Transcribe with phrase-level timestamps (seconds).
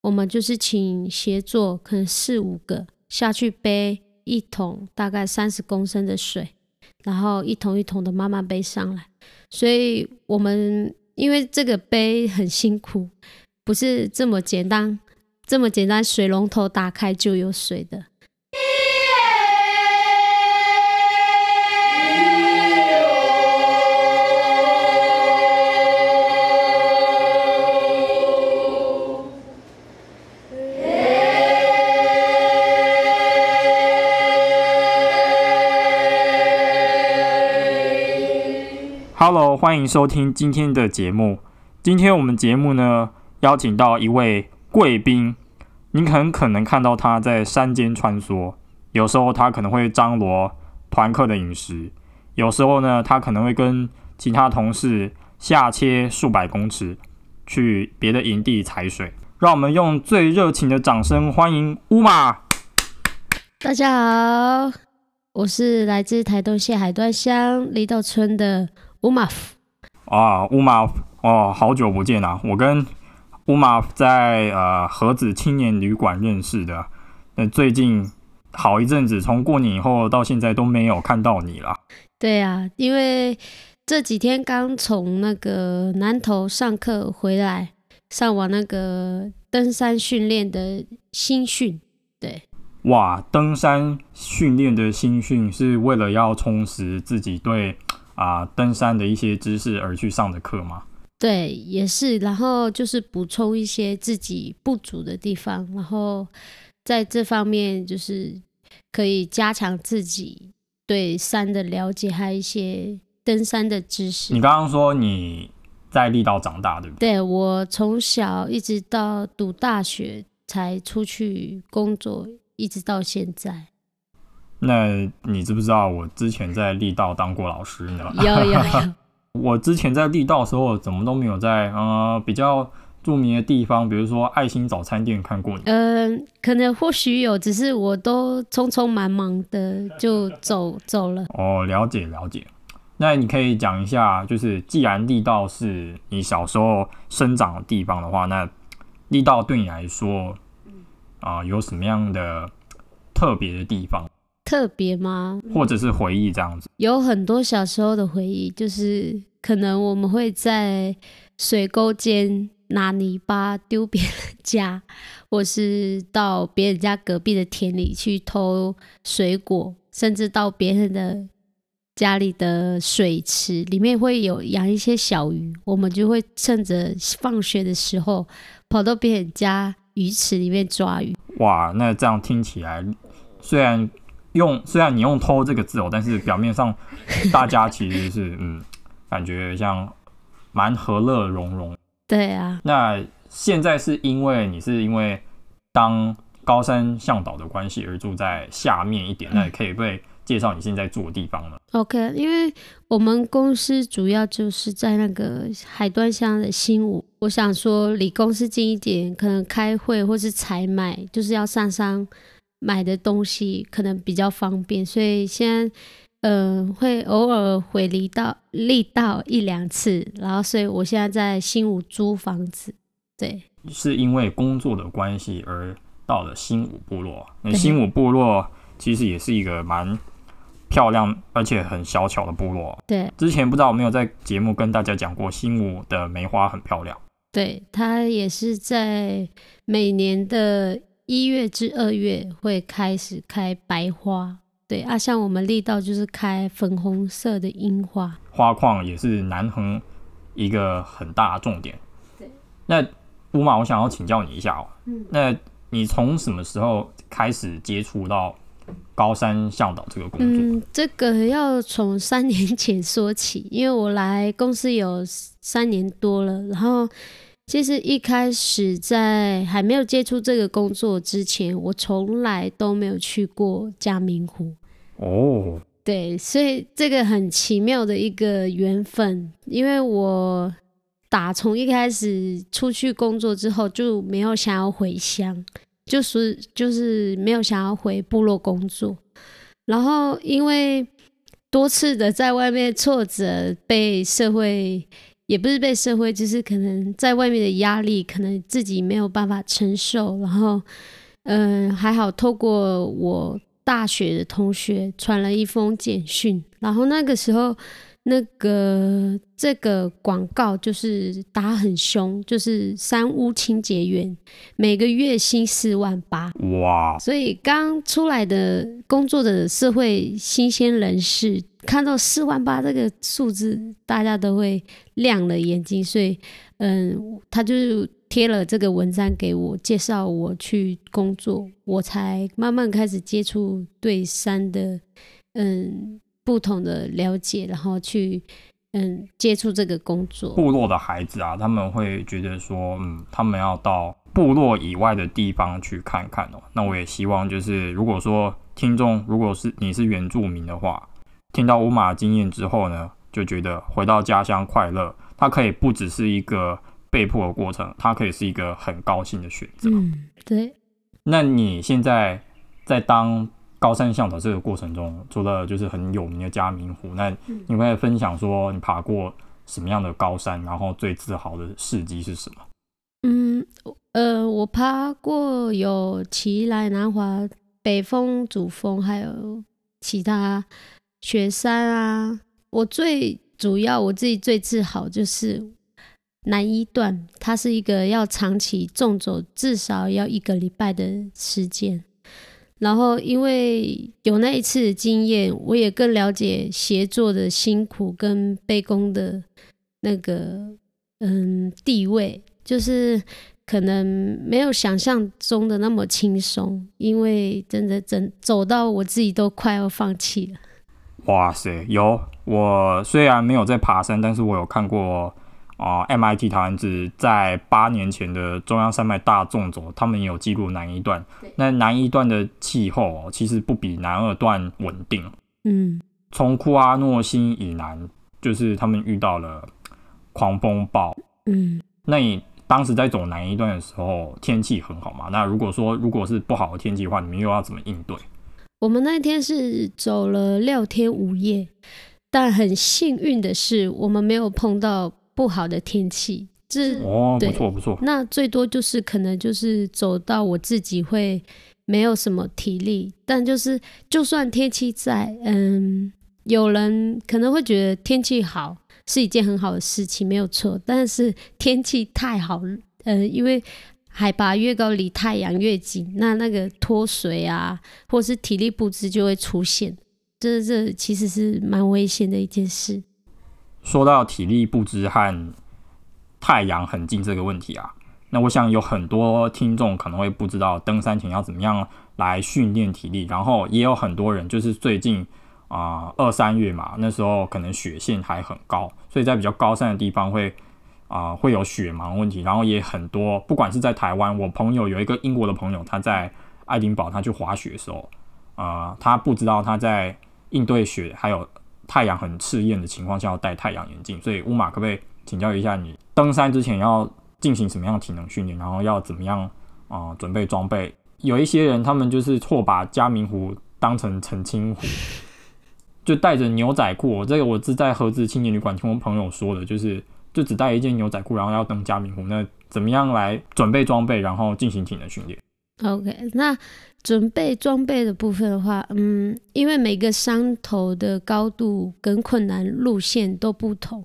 [0.00, 6.48] 我们就是请协作，可能四五个下去背一桶大概三十公升的水，
[7.02, 9.06] 然后一桶一桶的慢慢背上来。
[9.50, 13.08] 所以我们因为这个背很辛苦，
[13.64, 14.98] 不是这么简单，
[15.46, 18.06] 这么简单，水龙头打开就有水的。
[39.30, 41.40] Hello，欢迎收听今天的节目。
[41.82, 43.10] 今天我们节目呢，
[43.40, 45.36] 邀请到一位贵宾，
[45.90, 48.54] 您很可能看到他在山间穿梭，
[48.92, 50.50] 有时候他可能会张罗
[50.90, 51.92] 团客的饮食，
[52.36, 56.96] 有时候呢，他可能会跟其他同事下切数百公尺
[57.46, 59.12] 去别的营地采水。
[59.38, 62.38] 让我们用最热情的掌声欢迎乌马。
[63.58, 64.72] 大家好，
[65.34, 68.70] 我是来自台东县海端乡离岛村的。
[69.02, 69.54] 乌马夫
[70.06, 70.82] 啊，乌马
[71.22, 72.40] 哦，好久不见啊！
[72.42, 72.84] 我跟
[73.46, 76.86] 乌马在呃盒子青年旅馆认识的，
[77.36, 78.10] 那最近
[78.52, 81.76] 好一阵子，从过年以后到现在都没有看到你了。
[82.18, 83.38] 对啊，因为
[83.86, 87.68] 这几天刚从那个南头上课回来，
[88.10, 91.80] 上完那个登山训练的新训。
[92.18, 92.42] 对，
[92.82, 97.76] 哇，登山训练的新训是为了要充实自己对。
[98.18, 100.82] 啊，登山的一些知识而去上的课吗？
[101.20, 102.18] 对，也是。
[102.18, 106.26] 然后就是补充一些自己不足的地方，然后
[106.84, 108.40] 在这方面就是
[108.90, 110.50] 可以加强自己
[110.84, 114.34] 对山的了解，还有一些登山的知识。
[114.34, 115.50] 你刚刚说你
[115.90, 117.12] 在力道长大，对不对？
[117.12, 123.68] 对我从小一直到读大学才出去工作，一直到现在。
[124.60, 128.04] 那你知不知道我之前在力道当过老师呢？
[128.16, 128.94] 有有有。
[129.40, 132.68] 我之前在力道的时候，怎么都没有在呃比较
[133.04, 135.62] 著名的地方，比如说爱心早餐店看过你。
[135.66, 141.24] 嗯，可能或许有，只是我都匆匆忙忙的就走走了。
[141.34, 142.44] 哦，了解了解。
[142.96, 148.48] 那你可以讲一下，就是既然力道是你小时候生长的地方的话，那
[149.06, 150.34] 力道对你来说，
[151.20, 152.50] 啊，有什么样的
[153.14, 154.07] 特别的地方？
[154.48, 155.42] 特别吗？
[155.52, 160.96] 或者是回忆这样子，有很多小时候的回忆，就是可能我们会在
[161.36, 164.10] 水沟间拿泥巴丢别人
[164.42, 164.80] 家，
[165.28, 171.28] 或是到别人家隔壁的田里去偷水果，甚至到别人的
[171.94, 178.26] 家里的水池里面会有养一些小鱼，我们就会趁着放学的时候
[178.70, 181.14] 跑到别人家鱼池里面抓鱼。
[181.36, 182.82] 哇，那这样听起来
[183.42, 183.90] 虽然。
[184.32, 186.74] 用虽然你用“偷”这个字哦，但是表面上
[187.32, 188.62] 大家其实是嗯，
[189.08, 189.90] 感觉像
[190.52, 191.76] 蛮和乐融融。
[192.06, 192.60] 对啊。
[192.64, 195.20] 那现在是因为你是因为
[195.72, 202.52] 当高山向导的关系而住在下面一点，那也可以被介绍你现在住的地方吗？OK，因为
[202.88, 212.06] 我们公司主要就是在那个海端乡的新武，我想说离公司近一点，可能开会或是采买就是要上山。
[212.60, 215.74] 买的东西可能比较方便，所以现在
[216.22, 222.74] 嗯会偶尔回离到力道一两次，然后所以我现在在新武租房子，
[223.16, 225.72] 对，是因为工作的关系而
[226.04, 227.24] 到了新武部落。
[227.42, 228.44] 那新武部落
[228.76, 229.96] 其实也是一个蛮
[230.68, 232.76] 漂亮而且很小巧的部落。
[232.88, 236.98] 对，之前不知道有没有在节目跟大家讲过，新武的梅花很漂亮。
[237.30, 239.28] 对，它也是在
[239.64, 240.80] 每年的。
[241.08, 244.36] 一月至二月会开始开白花，
[244.66, 249.80] 对啊，像我们力道就是开粉红色的樱花，花况也是南横
[250.34, 251.78] 一个很大的重点。
[252.18, 252.30] 对，
[252.66, 252.86] 那
[253.32, 255.34] 乌马，我想要请教你一下哦，嗯，那
[255.70, 258.36] 你从什么时候开始接触到
[258.94, 260.26] 高山向导这个工作？
[260.28, 266.86] 嗯，这个要从三年前说起，因为我来公司有三年多了，然后。
[267.48, 274.52] 其实一开始在还没有接触这个工作之前，我从来都没有去过嘉明湖。
[274.96, 280.54] 哦，对，所以这个很奇妙的一个缘分，因为我
[281.08, 285.42] 打从一开始出去工作之后就没有想要回乡，
[285.86, 288.94] 就是就是没有想要回部落工作，
[289.64, 290.86] 然后因为
[291.50, 294.86] 多次的在外面挫折，被社会。
[295.28, 300.18] 也不是被社会，就是可能在外面的压力，可能自己没有办法承受。
[300.18, 300.60] 然后，
[301.22, 307.56] 嗯，还好透过我大学的同学传了一封简讯，然后那个时候。
[308.10, 314.16] 那个这个广告就是打很凶，就是三屋清洁员
[314.56, 316.32] 每个月薪四万八，
[316.62, 316.98] 哇！
[316.98, 324.64] 所以刚出来的工作的社会新鲜人士看到四万八这个数字，大家都会
[324.94, 325.84] 亮了眼睛。
[325.84, 326.18] 所以，
[326.56, 334.80] 嗯，他就贴了这个文章给我，介绍我去工作，我才慢慢开始接触对山的，
[335.34, 336.00] 嗯。
[336.28, 338.22] 不同的了解，然后去
[338.72, 340.34] 嗯接触这个工作。
[340.34, 346.42] 部落的孩子啊，他们会觉得说，嗯，他们要到部落以外的地方去看看哦。
[346.52, 350.86] 那我也希望，就是如果说听众如果是你是原住民的话，
[351.32, 356.58] 听到乌马经验之后呢，就觉得回到家乡快乐，它可以不只是一个
[356.90, 359.70] 被迫的过程，它可以是一个很高兴的选择。
[359.72, 360.54] 嗯，对。
[361.04, 362.20] 那你现在
[362.66, 363.26] 在当？
[363.58, 367.14] 高山向导这个过程中，除了就是很有名的嘉明湖，那
[367.46, 369.12] 你会分享说你爬过
[369.46, 372.42] 什么样的高山，然后最自豪的事迹是什么？
[373.02, 373.46] 嗯，
[373.92, 377.28] 呃，我爬过有奇来、南华、
[377.62, 379.42] 北峰、主峰，还有
[379.80, 380.44] 其他
[381.00, 382.20] 雪山啊。
[382.50, 385.52] 我最主要我自己最自豪就是
[386.26, 391.84] 南一段，它是一个要长期纵走，至少要一个礼拜的时间。
[392.58, 399.22] 然后，因为有那一次的经验，我也更了解协作的辛苦跟背弓的
[399.82, 400.56] 那个
[401.00, 403.00] 嗯地位，就是
[403.46, 403.86] 可能
[404.24, 410.40] 没有想象中的那么轻松，因为真的真走到我自己都快要放弃了。
[411.04, 415.14] 哇塞，有我虽然没有在爬山，但是我有看过。
[415.58, 421.04] 啊，MIT 台湾子在八年前的中央山脉大纵走，他们也有记录南一段。
[421.34, 425.04] 那南一段的气候其实不比南二段稳定。
[425.42, 425.80] 嗯，
[426.12, 427.88] 从库阿诺星以南，
[428.22, 429.44] 就是他们遇到了
[430.12, 430.96] 狂风暴。
[431.26, 435.08] 嗯，那你当时在走南一段的时候，天气很好嘛？
[435.10, 437.96] 那如果说如果是不好的天气的话，你们又要怎么应对？
[438.60, 441.48] 我们那天是走了六天五夜，
[442.12, 444.92] 但很幸运的是，我们没有碰到。
[445.18, 447.76] 不好的天气，这哦，不错不错。
[447.82, 451.20] 那最多就是可能就是走到我自己会
[451.64, 453.60] 没有什么体力，但就是
[453.90, 455.92] 就算天气在，嗯，
[456.22, 458.56] 有人可能会觉得天气好
[458.86, 460.56] 是一件很好的事情，没有错。
[460.64, 462.40] 但是天气太好，
[462.84, 463.42] 嗯，因为
[463.88, 469.76] 海拔越高，离太阳越近，那那个脱水啊，或是体力不支就会出现，
[470.20, 472.80] 这这其实是蛮危险的一件事。
[473.68, 475.32] 说到体力不支和
[476.18, 477.74] 太阳很近这个问题啊，
[478.08, 485.06] 那我想有很多听众可能会不知道登山前要怎么样来训练体力，然后也有很多人就是最近
[485.48, 490.34] 啊二三月嘛，那时候可能雪线还很高，所以在比较高山的地方会
[490.88, 496.10] 啊会有雪盲问题，然后也很多，不管是在台湾，我朋友有一个英国的朋友，他在
[496.46, 497.86] 爱丁堡，他去滑雪的时候，
[498.34, 499.94] 啊他不知道他在
[500.30, 501.28] 应对雪还有。
[501.68, 509.30] 太阳很刺眼的情况下要戴太阳眼镜，所以乌马可不可以请教一下你，登山之前要进行什么样的体能训练，然后要怎么样
[509.68, 510.74] 啊准备装备？
[511.02, 514.60] 有一些人他们就是错把嘉明湖当成澄清湖，
[515.84, 517.04] 就带着牛仔裤。
[517.04, 519.80] 这个我是在合资青年旅馆听我朋友说的，就是
[520.12, 522.02] 就只带一件牛仔裤，然后要登嘉明湖。
[522.02, 525.18] 那怎么样来准备装备，然后进行体能训练
[525.62, 526.36] ？OK，那
[526.82, 533.84] 准备装备的部分的话，嗯，因为每个山头的高度跟困难路线都不同，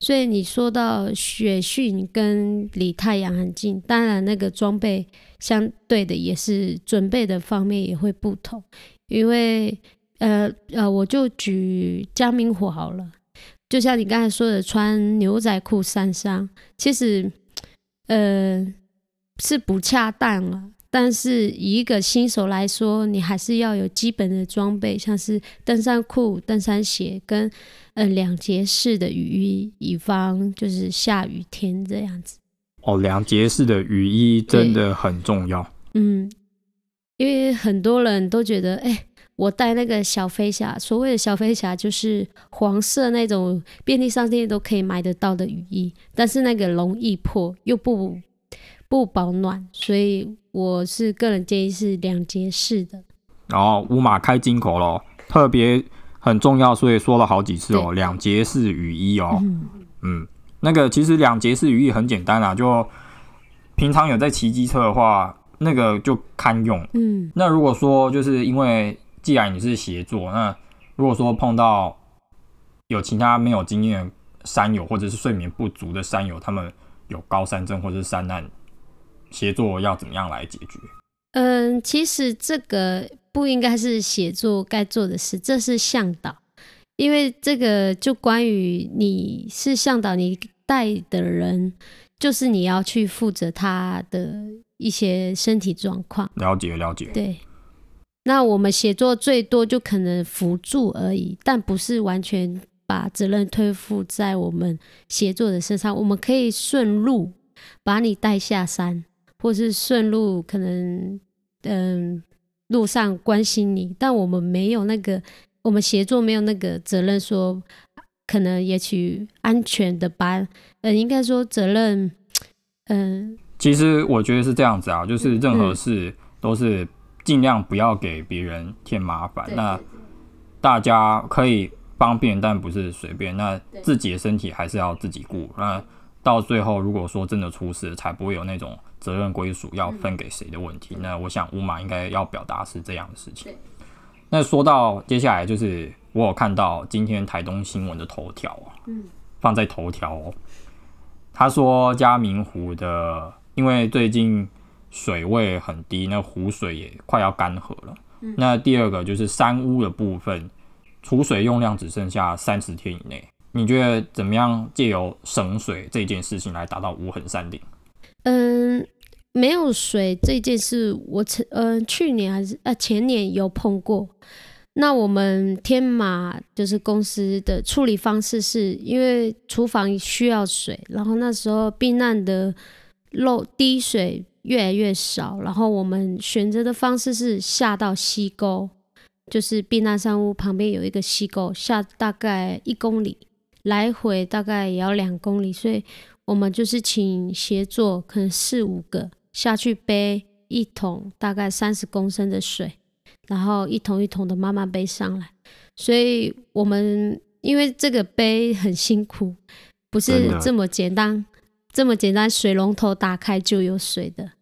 [0.00, 5.06] 所以你说到雪训跟离太阳很近，当然那个装备
[5.38, 8.62] 相对的也是准备的方面也会不同。
[9.08, 9.78] 因为
[10.18, 13.12] 呃呃，我就举江明湖好了，
[13.68, 17.30] 就像你刚才说的，穿牛仔裤上山，其实
[18.06, 18.66] 呃
[19.42, 20.70] 是不恰当了。
[20.90, 27.48] 但是以一个新手来说，你还是要有基本的装备，像是登山裤、登山鞋跟
[27.94, 32.38] 呃两节式的雨衣，以防就是下雨天这样子。
[32.82, 35.64] 哦，两节式的雨衣真的很重要。
[35.94, 36.28] 嗯，
[37.18, 39.06] 因为很多人都觉得，哎，
[39.36, 48.18] 我带那个小飞侠，所谓的小飞侠就是黄色那种便利商店都可以买得到的雨衣，但是那个容易破，又不
[48.90, 50.36] 不保暖，所以。
[50.52, 53.00] 我是个人建议是两节式的，
[53.46, 55.80] 然后乌马开金口咯，特别
[56.18, 59.40] 很重要，所以说了好几次哦，两节式雨衣哦，
[60.02, 60.26] 嗯，
[60.58, 62.84] 那个其实两节式雨衣很简单啊，就
[63.76, 66.84] 平常有在骑机车的话，那个就堪用。
[66.94, 70.52] 嗯那如果说就是因为既然你是协作，那
[70.96, 71.96] 如果说碰到
[72.88, 76.72] 有其他没有经验的山友或者是睡眠不足的山友，他们
[77.06, 78.44] 有高山症或者是山难，
[79.30, 80.78] 协作要怎么样来解决？
[81.32, 86.36] 嗯，其实这个不应该是写作该做的事，这是向导，
[86.96, 91.72] 因为这个就关于你是向导，你带的人
[92.18, 94.34] 就是你要去负责他的
[94.78, 96.28] 一些身体状况。
[96.34, 97.36] 了解了解，对，
[98.24, 104.76] 那我们写作最多就可能辅助而已，但不是完全把责任推负在我们
[105.08, 105.96] 写作的身上。
[105.96, 107.32] 我们可以顺路
[107.84, 109.04] 把你带下山，
[109.40, 111.18] 或是顺路可能
[111.62, 112.22] 嗯
[112.68, 115.20] 路上关心你，但我们没有那个，
[115.62, 117.60] 我们协作没有那个责任说，
[118.26, 120.46] 可能也许安全的把，
[120.82, 122.10] 呃，应该说责任，
[122.86, 126.86] 嗯、其实我觉得是这样子啊，就是任何嗯事都是
[127.24, 129.46] 尽量不要给别人添麻烦。
[129.46, 129.80] 对那
[130.60, 133.36] 大家可以方便，但不是随便。
[133.36, 135.50] 那自己的身体还是要自己顾。
[135.56, 135.82] 那
[136.22, 140.96] 到最后，如果说真的出事，才不会有那种责任归属要分给谁的问题。
[141.00, 143.52] 那我想乌马应该要表达是这样的事情。
[144.28, 149.04] 那说到接下来，就是我有看到今天台东新闻的头条啊，嗯
[149.40, 150.32] 放在头条哦。
[151.32, 154.46] 他说嘉明湖的，因为最近
[154.90, 157.94] 水位很低，那湖水也快要干涸了。
[158.36, 160.50] 那第二个就是山屋的部分，
[161.02, 163.26] 储水用量只剩下三十天以内。
[163.52, 167.58] 你觉得怎么样借由省水这件事情来达到无痕山顶？
[168.24, 168.59] 嗯，
[169.32, 174.08] 没有水这件事，我曾呃去年还是呃前年有碰过。
[174.74, 182.54] 那我们天马就是公司的处理方式是，因为厨房需要水，然后那时候避难的
[183.10, 188.70] 漏滴水越来越少，然后我们选择的方式是下到溪沟，
[189.30, 193.16] 就是避难山屋旁边有一个溪沟，下大概一公里，
[193.64, 195.84] 来回大概也要两公里，所以
[196.24, 202.72] 我们就是请协作，可能四五个下去背一桶大概三十公升的水，
[203.28, 205.30] 然后一桶一桶的慢慢背上来。
[205.76, 209.34] 所以我们因为这个背很辛苦，
[209.90, 211.24] 不是这么简单，
[211.72, 214.32] 这么简单，水龙头打开就有水的。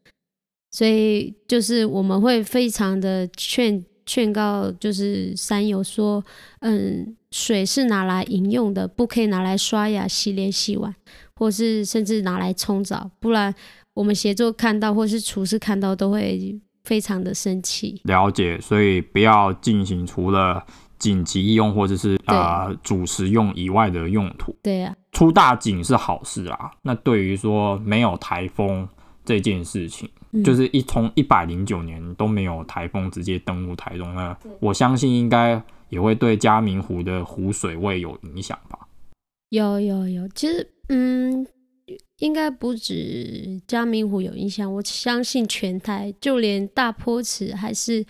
[0.70, 6.24] 所以就是我们会非常的劝劝告，就是山友说，
[6.60, 10.94] 嗯，水是拿来饮用的，不可以拿来刷牙、洗脸、洗碗，
[11.36, 13.54] 或是甚至拿来冲澡，不然
[13.98, 18.00] 我们协作看到或是厨师看到都会非常的生气。
[18.04, 20.64] 了解，所以不要进行除了
[21.00, 24.54] 紧急用或者是对呃主食用以外的用途。
[24.62, 26.70] 对啊呀、出大景是好事啊。
[26.82, 28.88] 那对于说没有台风
[29.24, 38.78] 这件事情，嗯就是一从一百零九年都没有台风直接登陆台中，那我相信应该也会对嘉明湖的湖水位有影响吧。
[39.48, 41.44] 有有有，其实嗯，
[42.18, 48.04] 应该不止嘉明湖有印象，我相信全台，就连大坡池还是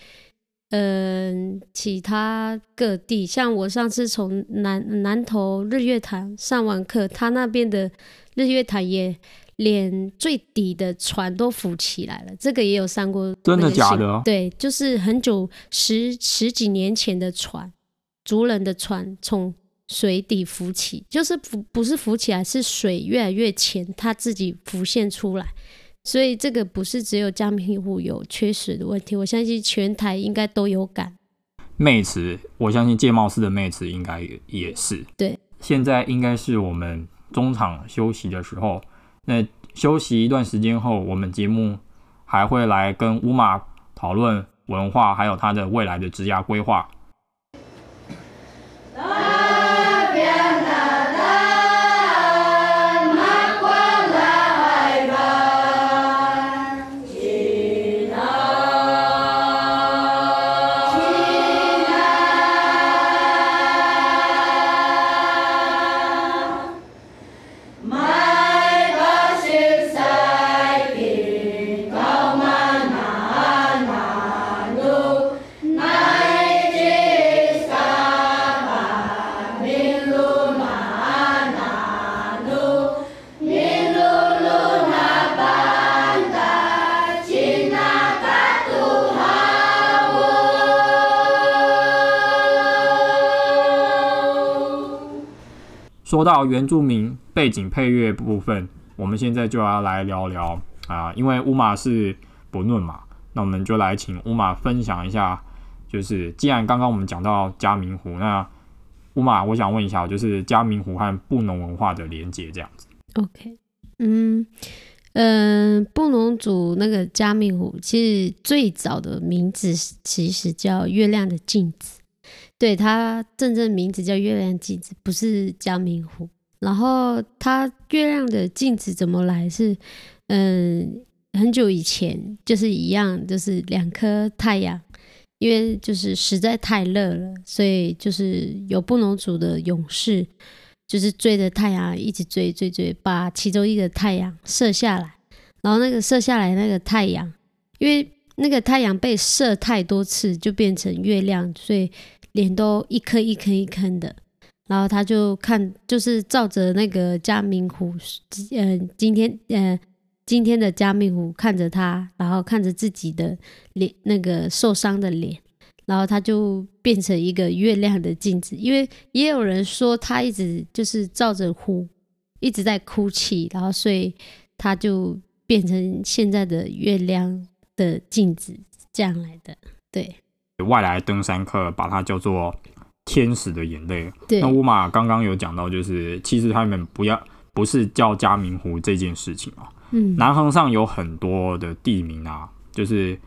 [0.71, 7.89] 嗯、其他各地，像我上次从南南投日月潭上完课，他那边的
[8.35, 9.17] 日月潭也
[9.55, 14.21] 连最底的船都浮起来了，这个也有上过真的假的？
[14.23, 17.73] 对，就是很久十十几年前的船，
[18.23, 19.51] 族人的船从
[19.89, 25.47] 水底浮起，就是浮不是浮起来，是水越来越浅，它自己浮现出来。
[26.05, 31.17] 所以这个不是只有江平湖有缺水的问题，我相信全台应该都有感。
[31.75, 35.05] 妹池，我相信界貌似的妹池应该也也是。
[35.17, 38.81] 对，现在应该是我们中场休息的时候。
[39.25, 41.77] 那休息一段时间后，我们节目
[42.25, 43.61] 还会来跟乌马
[43.93, 46.89] 讨论文化，还有他的未来的职涯规划。
[96.19, 102.13] 说到原住民背景配乐部分，我们现在就要来聊聊啊，因为乌马是
[102.51, 102.99] 不论嘛，
[103.31, 105.41] 那我们就来请乌马分享一下，
[105.87, 108.45] 就是既然刚刚我们讲到嘉明湖，那
[109.13, 112.85] 乌马，我想问一下，就是嘉明湖和布农文化的连接这样子。
[113.13, 113.57] OK，
[113.99, 114.45] 嗯
[115.13, 119.73] 嗯，布农族那个嘉明湖，其实最早的名字
[120.03, 121.98] 其实叫月亮的镜子。
[122.57, 126.29] 对，它真正名字叫月亮镜子，不是江明湖。
[126.59, 129.47] 然后它月亮的镜子怎么来？
[129.47, 129.75] 是
[130.27, 131.01] 嗯，
[131.33, 134.79] 很久以前就是一样，就是两颗太阳，
[135.37, 140.27] 因为就是实在太热了，所以就是有布农族的勇士，
[140.85, 145.13] 就是追着太阳一直追追追，把其中一个太阳射下来。
[145.61, 147.33] 然后那个射下来那个太阳，
[147.79, 151.91] 因为那个太阳被射太多次，就变成月亮，所以。
[152.33, 154.15] 脸都一颗一颗一颗的，
[154.67, 157.91] 然后他就看，就是照着那个加明湖，
[158.51, 159.77] 嗯，今天，呃，
[160.27, 163.35] 今天的加明湖看着他，然后看着自己的
[163.73, 165.35] 脸，那个受伤的脸，
[165.85, 168.55] 然后他就变成一个月亮的镜子。
[168.55, 171.87] 因为也有人说他一直就是照着湖，
[172.39, 174.13] 一直在哭泣，然后所以
[174.55, 175.17] 他就
[175.47, 177.43] 变成现在的月亮
[177.79, 178.59] 的镜子
[178.91, 179.55] 这样来的，
[179.89, 180.13] 对。
[180.67, 182.53] 外来登山客把它叫做
[183.05, 184.11] 天使的眼泪。
[184.27, 187.17] 对，那乌马刚刚有讲到，就是其实他们不要
[187.53, 189.71] 不是叫嘉明湖这件事情啊。
[189.91, 193.17] 嗯，南横上有很多的地名啊，就是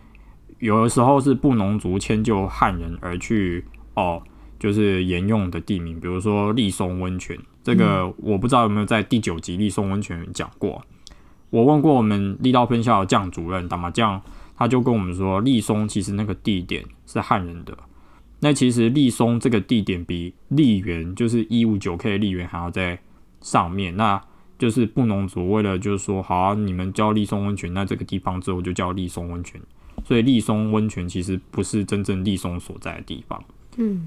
[0.59, 4.23] 有的时候是布农族迁就汉人而去哦，
[4.59, 10.83] 就是沿用的地名，比如说立松温泉，这个我不知道有没有在第九集立松温泉讲过。
[11.49, 14.21] 我问过我们立道分校的将主任，打麻将。
[14.63, 17.77] 他就跟我们说，立松其实那个地点是汉人的。
[18.39, 22.97] 那其实立松这个地点比立园，就是一五九 K 立园还要在
[23.41, 23.97] 上面。
[23.97, 24.23] 那
[24.61, 29.61] 就是布农族为了就是说，好，你们叫立松温泉，那这个地方之后就叫立松温泉。
[30.05, 33.43] 所以立松温泉其实不是真正立松所在的地方。
[33.79, 34.07] 嗯，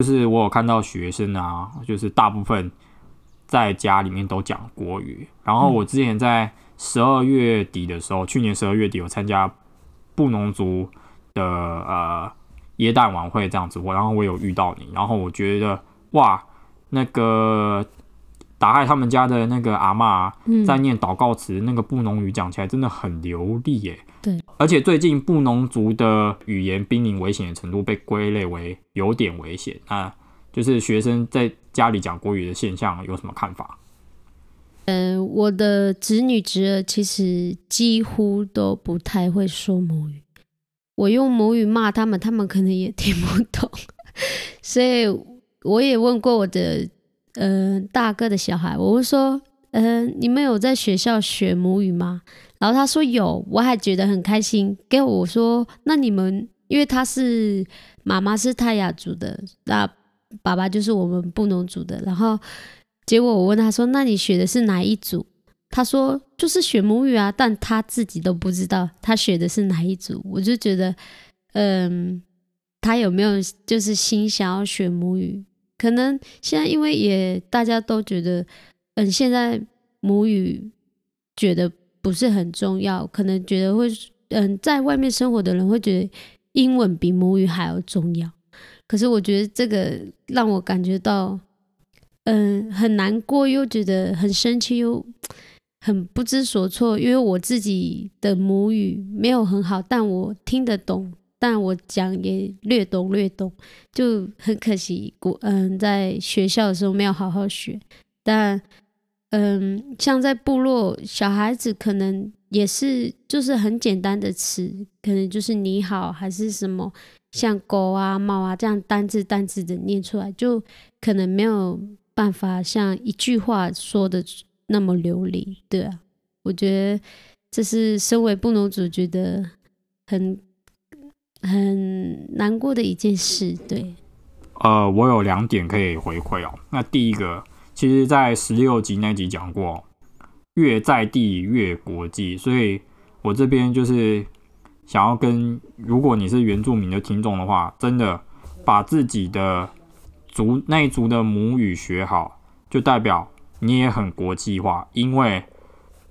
[0.00, 2.70] 就是我有看到学生啊，就是大部分
[3.46, 5.26] 在家里面都讲国语。
[5.42, 9.50] 然后我之前在十二月底的时候，去年十二月底有参加。
[10.16, 10.88] 布农族
[11.34, 12.32] 的呃
[12.78, 16.42] 耶诞晚会这样子，我然后我有遇到你，然后我觉得哇，
[16.90, 17.86] 那个
[18.58, 20.32] 打开他们家的那个阿妈
[20.66, 23.98] 在念祷告词，那个布农语讲起来真的很流利耶。
[24.22, 30.12] 对，而且最近布农族的语言濒临危险的程度被归类为有点危险，那
[30.52, 33.78] 就是学生在家里讲国语的现象有什么看法？
[34.86, 40.22] 嗯，我的侄女侄儿其实几乎都不太会说母语，
[40.94, 43.68] 我用母语骂他们，他们可能也听不懂，
[44.62, 45.06] 所以
[45.64, 46.88] 我也问过我的
[47.34, 52.22] 呃大哥的小孩，我问说，嗯，你们有在学校学母语吗？
[52.60, 57.66] 然后他说有，我还觉得很开心，给我说，那你们因为他是
[58.04, 59.92] 妈妈是泰雅族的，那
[60.42, 62.38] 爸爸就是我们布农族的，然后。
[63.06, 65.24] 结果我问他说：“那你学的是哪一组？”
[65.70, 70.20] 他说：“就是学母语啊。”但他自己都不知道他学的是哪一组。
[70.24, 70.92] 我就觉得，
[71.52, 72.20] 嗯，
[72.80, 75.44] 他有没有就是心想要学母语？
[75.78, 78.44] 可能现在因为也大家都觉得，
[78.94, 79.60] 嗯，现在
[80.00, 80.68] 母语
[81.36, 81.70] 觉得
[82.02, 83.88] 不是很重要，可能觉得会，
[84.30, 86.10] 嗯，在外面生活的人会觉得
[86.52, 88.28] 英文比母语还要重要。
[88.88, 91.38] 可是我觉得这个让我感觉到。
[92.26, 95.06] 嗯，很难过，又觉得很生气，又
[95.80, 96.98] 很不知所措。
[96.98, 103.52] 因为我自己的母语没有很好，但我听得懂，但我讲也略懂略懂，
[103.92, 105.14] 就很可惜。
[105.20, 107.78] 古嗯，在学校的时候没有好好学。
[108.24, 108.60] 但
[109.30, 116.92] 嗯，像在部落，小孩子可能也是，就是很简单的词，可能就是你好，还是什么
[117.30, 120.60] 像狗啊、猫啊这样单字单字的念出来，就
[121.00, 121.78] 可能没有。
[122.16, 124.24] 办法像一句话说的
[124.68, 126.00] 那么流利，对啊，
[126.44, 127.04] 我觉得
[127.50, 129.44] 这是身为布农族觉得
[130.06, 130.40] 很
[131.42, 133.94] 很难过的一件事，对。
[134.60, 136.58] 呃，我有两点可以回馈哦。
[136.70, 139.84] 那第一个，其实在十六集那集讲过，
[140.54, 142.80] 越在地越国际，所以
[143.20, 144.24] 我这边就是
[144.86, 148.18] 想要跟，如果你是原住民的听众的话，真的
[148.64, 149.68] 把自己的。
[150.36, 153.26] 族那一族的母语学好，就代表
[153.60, 155.42] 你也很国际化，因为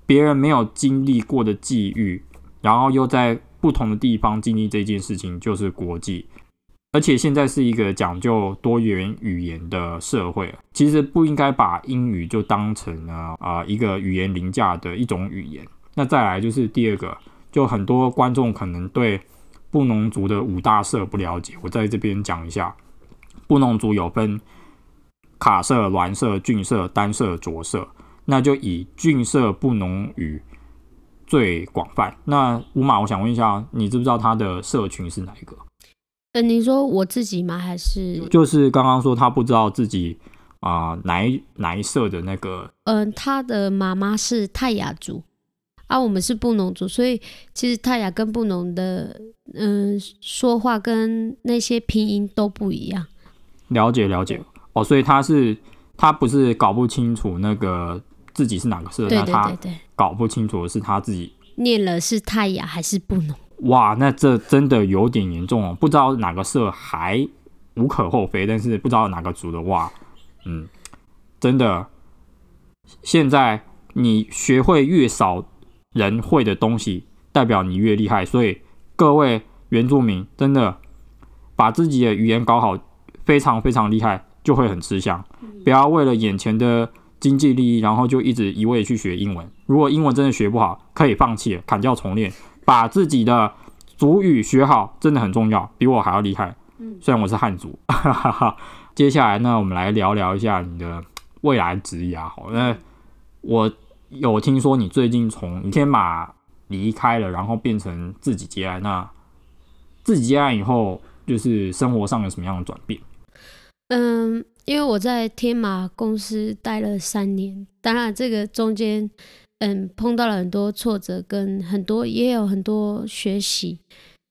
[0.07, 2.23] 别人没有经历过的际遇，
[2.59, 6.25] 然后又在不同的地方经历这件事情，就是国际。
[6.91, 15.63] 而且现在是一个讲究多元语言的社会，其实不应该把英语就当成了啊一个语言凌驾的一种语言。
[15.93, 17.15] 那再来就是第二个，
[17.51, 19.21] 就很多观众可能对
[19.69, 22.75] 布农族的五大社不了解，我在这边讲一下，
[23.47, 24.39] 布农族有分
[25.39, 27.87] 卡色、栾社、郡色、单色、着色，
[28.25, 30.41] 那就以郡色布农语。
[31.27, 32.15] 最广泛。
[32.25, 35.57] 那五马，我想问一下，你知不知道他的社群是哪一个？
[36.33, 37.57] 呃，你说我自己吗？
[37.57, 40.19] 还是就是刚刚说他不知道自己
[40.59, 42.71] 啊哪一哪一色的那个？
[42.83, 45.23] 嗯，他的妈妈是泰雅族，
[45.87, 47.19] 啊，我们是布农族，所以
[47.55, 49.19] 其实泰雅跟布农的
[49.55, 53.07] 嗯说话跟那些拼音都不一样。
[53.69, 54.41] 了解了解
[54.73, 55.57] 哦，所以他是
[55.97, 58.01] 他不是搞不清楚那个。
[58.35, 59.07] 自己是哪个社？
[59.09, 59.57] 那他
[59.95, 63.33] 搞不清楚的是他自己念了是太雅还是布农？
[63.69, 65.77] 哇，那这真的有点严重哦！
[65.79, 67.25] 不知道哪个社还
[67.75, 69.89] 无可厚非，但是不知道哪个族的哇，
[70.43, 70.67] 嗯，
[71.39, 71.87] 真的。
[73.03, 75.45] 现在你学会越少
[75.93, 78.25] 人会的东西，代表你越厉害。
[78.25, 78.59] 所以
[78.97, 80.77] 各位原住民，真的
[81.55, 82.77] 把自己的语言搞好，
[83.25, 85.23] 非常非常厉害，就会很吃香。
[85.63, 86.89] 不要为了眼前的。
[87.17, 89.49] 经济利益，然后就一直一味去学英文。
[89.65, 92.31] 如果英文真的学不好，可以放弃，砍掉重练，
[92.65, 93.51] 把自己的
[93.97, 96.55] 主语学好，真的很重要，比我还要厉害。
[96.77, 97.79] 嗯，虽然我是汉族。
[98.93, 101.03] 接下来呢，我们来聊聊一下你的
[101.41, 102.19] 未来职业。
[102.19, 102.75] 好，那
[103.41, 103.71] 我
[104.09, 106.29] 有听说你最近从天马
[106.67, 108.79] 离开了，然后变成自己接案。
[108.83, 109.09] 那
[110.03, 112.99] 自己接案以后，就是生活上有什么样的转变？
[113.89, 114.45] 嗯。
[114.65, 119.07] 因为我在天马公司待了三年，当然这个中间，
[119.59, 123.77] 嗯，碰到了很多挫折，跟很多也有很多学习，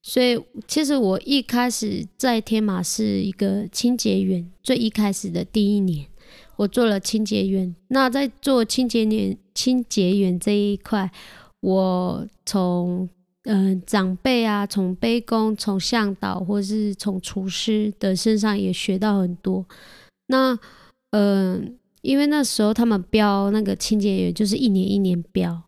[0.03, 0.37] 所以
[0.67, 6.05] 其实我一开始在天马是一个清洁员，最一开始的第一年，
[6.57, 7.73] 我做了清洁员。
[7.87, 11.09] 那在做清洁员、清洁员这一块，
[11.61, 13.09] 我从
[13.45, 19.65] 嗯长辈啊，从杯工、从向导，或是从厨师的身上也学到很多。
[20.29, 20.59] 那，
[21.11, 25.63] 嗯，因为那时候他们标那个清洁员就是一年一年标，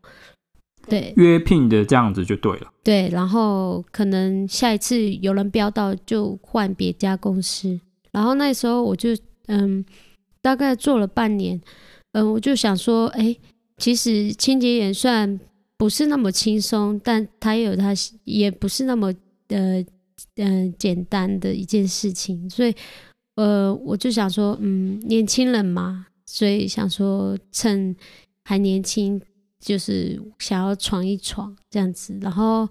[0.88, 2.72] 对，约聘的这样子就对了。
[2.82, 7.78] 对，然后可能下一次有人标到就换别家公司。
[8.12, 9.10] 然后那时候我就，
[9.48, 9.84] 嗯，
[10.40, 11.60] 大概做了半年，
[12.12, 13.36] 嗯，我就想说，哎，
[13.76, 15.38] 其实清洁员虽然
[15.76, 17.92] 不是那么轻松，但他有他
[18.24, 19.12] 也不是那么
[19.48, 19.84] 呃
[20.36, 22.74] 嗯简单的一件事情，所以。
[23.36, 27.94] 呃，我就想说，嗯，年轻人嘛，所以想说趁
[28.44, 29.20] 还年轻，
[29.60, 32.16] 就是想要闯一闯这样子。
[32.22, 32.66] 然后，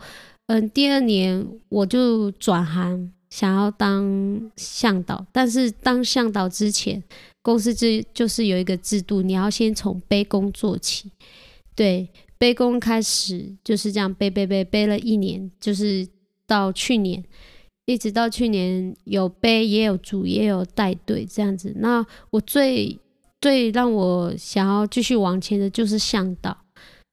[0.48, 5.24] 嗯，第二年我就转行，想要当向导。
[5.32, 7.04] 但是当向导之前，
[7.44, 11.12] 公司就就是有一个制度，你要先从背工做起。
[11.76, 16.08] 对，背工开始就是这样背背背背了一年，就是
[16.46, 17.24] 到去年。
[17.88, 22.98] 一直到去年有背也有组也有带队这样子，那我最
[23.40, 26.58] 最让我想要继续往前的就是向导，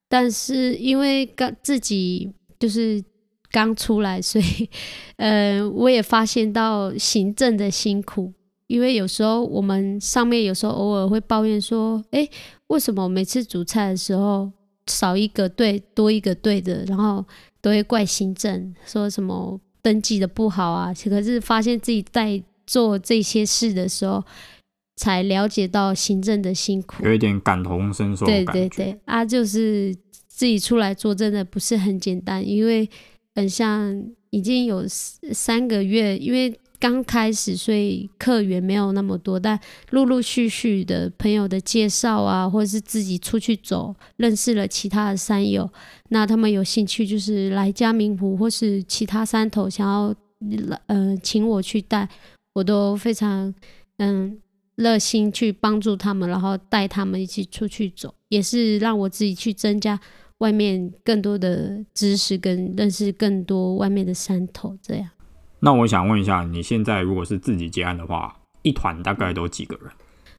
[0.08, 3.04] 但是因为刚自己就是
[3.50, 4.70] 刚出来，所以
[5.16, 8.32] 呃我也发现到行政的辛苦，
[8.66, 12.26] 因为有时候我们上面有时候偶尔会抱怨说，哎，
[12.68, 14.50] 为什么每次煮菜的时候
[14.86, 17.24] 少一个队多一个队的，然后
[17.60, 19.60] 都会怪行政说什么。
[19.84, 24.22] 登记的不好啊，可是发现自己在做这些事的时候，
[24.94, 28.24] 才了解到行政的辛苦，有一点感同身受。
[28.24, 29.92] 对对对，啊，就是
[30.28, 32.88] 自己出来做真的不是很简单，因为
[33.34, 36.56] 很像已经有三个月，因为。
[36.82, 39.56] 刚开始，所以客源没有那么多，但
[39.90, 45.70] 陆陆续续的朋友的介绍啊，或者是自己出去走，认识了其他的山友，
[46.08, 50.12] 那他们有兴趣就是来嘉明湖或是其他山头，想要
[50.86, 52.08] 呃请我去带，
[52.54, 53.54] 我都非常
[53.98, 54.36] 嗯
[54.74, 60.00] 热心去帮助他们，然后带他们一起出去走，也是让我自己去增加
[60.38, 65.08] 外面更多的知识，跟认识更多外面的山头，这样。
[65.64, 69.92] 那我想问一下，你现在如果是自己接案的话，一团大概都几个人？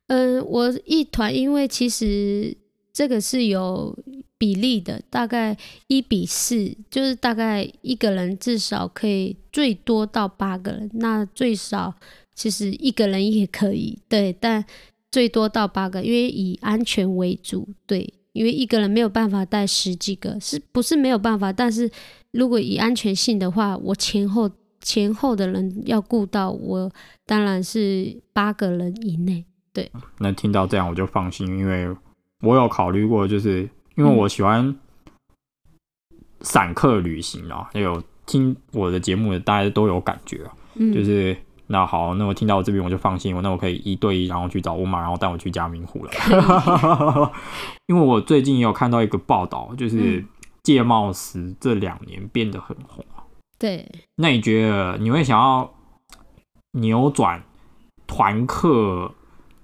[0.08, 2.54] 嗯，我一团，因为其实
[2.92, 3.98] 这个是有
[4.38, 5.58] 比例的，大概
[5.88, 11.94] 一比四，就是大概一个人至少可以最多到八个人，那最少
[12.36, 14.66] 其实一个人也可以，对，但
[15.10, 21.54] 最多到八个，因为以安全为主，对，因为一个人没有办法带十几个，是不是没有办法？
[21.54, 21.90] 但是
[22.32, 24.52] 如果以安全性的话，我前后。
[24.84, 26.92] 前后的人要顾到，我
[27.26, 29.44] 当然是八个人以内。
[29.74, 31.90] 对，那听到这样我就放心，因为
[32.42, 34.76] 我有考虑过，就是因为我喜欢
[36.42, 46.12] 散客旅行啊，还有听我的节目的大家都有感觉啊，嗯，就是那好，那我听到这边我就放心，我那我可以一对一，然后去找乌马，然后带我去嘉明湖了。
[47.88, 50.24] 因为我最近也有看到一个报道，就是
[50.62, 53.23] 戒茂石这两年变得很红啊。
[53.58, 55.74] 对，那你觉得你会想要
[56.72, 57.42] 扭转
[58.08, 59.14] 团客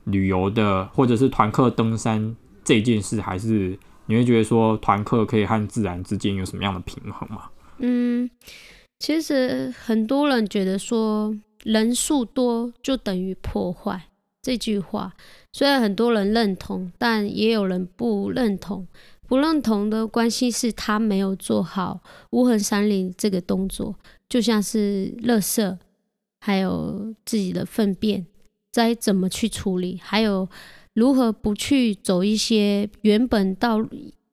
[0.06, 7.50] 旅游的，或者是团客登山这件事，还是你会觉得说团客可以和自然之间有什么样的平衡吗？
[7.80, 8.30] 嗯，
[9.00, 14.02] 其实很多人觉得说人数多就等于破坏
[14.42, 15.14] 这句话，
[15.52, 18.88] 虽然很多人认同，但也有人不认同。
[19.30, 23.96] 不认同的关系是他没有做好无痕山林这个动作，
[24.28, 25.78] 就像是垃圾，
[26.42, 28.26] 还有自己的粪便，
[28.74, 30.50] 该怎么去处理，还有
[30.96, 33.78] 如何不去走一些原本道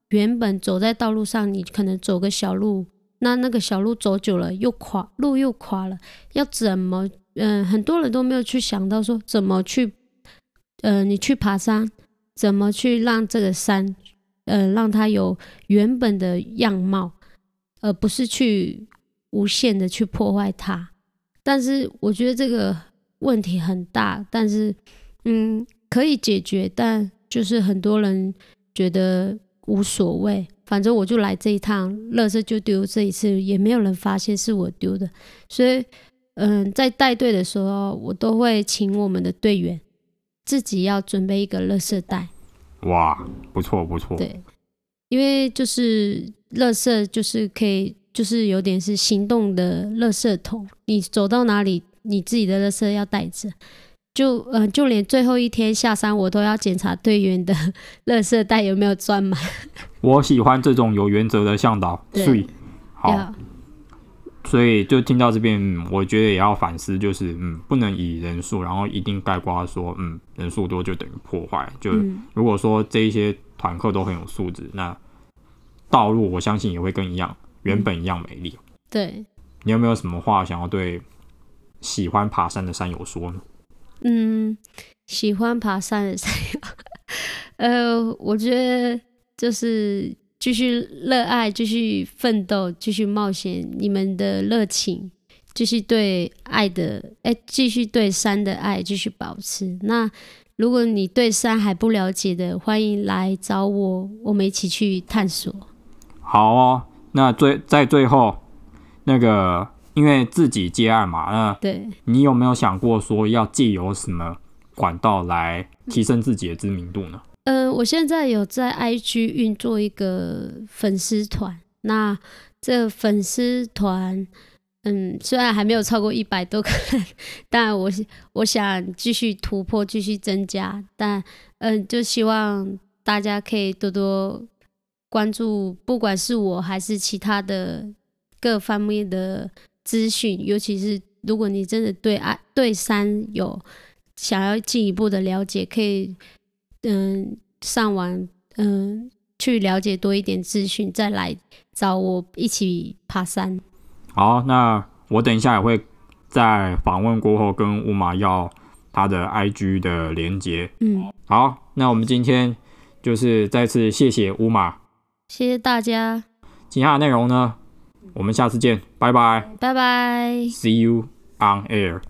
[0.09, 2.87] 原本走在道路上，你可能走个小路。
[3.19, 5.99] 那那个小路走久了又垮，路又垮了，
[6.33, 7.09] 要怎么？
[7.35, 9.93] 嗯，很多人都没有去想到说怎么去，
[10.81, 11.87] 呃，你去爬山，
[12.35, 13.95] 怎么去让这个山，
[14.47, 17.13] 呃，让它有原本的样貌，
[17.81, 18.89] 而不是去
[19.31, 20.91] 无限的去破坏它。
[21.43, 22.77] 但是我觉得这个
[23.21, 24.75] 问题很大，但是
[25.25, 28.35] 嗯，可以解决，但就是很多人
[28.75, 30.47] 觉得无所谓。
[30.65, 35.09] 反正我就来这一趟，垃圾就丢这一次，也没有人发现是我丢的。
[35.49, 35.85] 所以，
[36.35, 39.81] 嗯，在带队的时候，我都会请我们的队员
[40.45, 42.29] 自己要准备一个垃圾袋。
[42.83, 44.17] 哇，不错不错。
[44.17, 44.41] 对，
[45.09, 53.51] 因为就是垃圾就是可以，就是有点是行动的垃圾桶，你走到哪里，你自己的垃圾要带着。
[54.15, 57.55] 就呃，就连最后一天下山，我都要检查队员的
[58.07, 59.39] 垃圾袋有没有装满。
[60.01, 62.47] 我喜欢这种有原则的向导，所以
[62.95, 63.35] 好，
[64.47, 71.71] 所以就听到这边，我觉得也要反思，就是嗯，不能以人数，然后一定概括说，嗯，人数多就等于破坏。
[71.81, 71.93] 就
[72.33, 74.97] 如果说这一些团客都很有素质，那
[75.91, 78.57] 道路我相信也会跟一样原本一样美丽。
[78.89, 79.25] 对，
[79.65, 81.01] 你有没有什么话想要对
[81.81, 83.41] 喜欢爬山的山友说呢？
[84.03, 84.57] 嗯，
[85.07, 86.61] 喜欢爬山的山友，
[87.57, 89.01] 呃，我觉得
[89.37, 93.69] 就是继续热爱，继续奋斗，继续冒险。
[93.79, 95.11] 你们的热情，
[95.55, 99.79] 继续对爱的，哎，继续对山的爱，继续保持。
[99.83, 100.11] 那
[100.57, 105.55] 如果你对山还不了解的，欢迎来找我，我们一起去探索。
[106.21, 108.37] 好哦，那最在最后
[109.05, 109.69] 那个。
[109.97, 114.37] 因为自己接案嘛，那对你有没有想过说要借由什么
[114.75, 117.23] 管道来提升自己的知名度呢？
[117.47, 122.19] 嗯，我现在有在 IG 运作一个粉丝团，那
[122.61, 124.27] 这粉丝团，
[124.83, 127.07] 嗯，虽然还没有超过一百多个人，
[127.49, 127.91] 但我
[128.35, 131.23] 我想继续突破，继续增加，但
[131.59, 134.43] 嗯，就希望大家可以多多
[135.09, 137.87] 关注，不管是我还是其他的
[138.41, 139.51] 各方面的。
[139.87, 143.57] 资讯，尤其是如果你真的对爱对山有
[144.17, 146.13] 想要进一步的了解，可以
[146.83, 151.37] 嗯上网嗯去了解多一点资讯，再来
[151.73, 153.61] 找我一起爬山。
[154.15, 155.85] 好，那我等一下也会
[156.29, 158.51] 在访问过后跟乌马要
[158.93, 160.71] 他的 IG 的连接。
[160.81, 162.57] 嗯，好，那我们今天
[163.03, 164.77] 就是再次谢谢乌马，
[165.29, 166.25] 谢谢大家。
[166.69, 167.55] 其他的内容呢？
[168.15, 171.09] 我们下次见，拜拜，拜拜，See you
[171.39, 172.01] on air。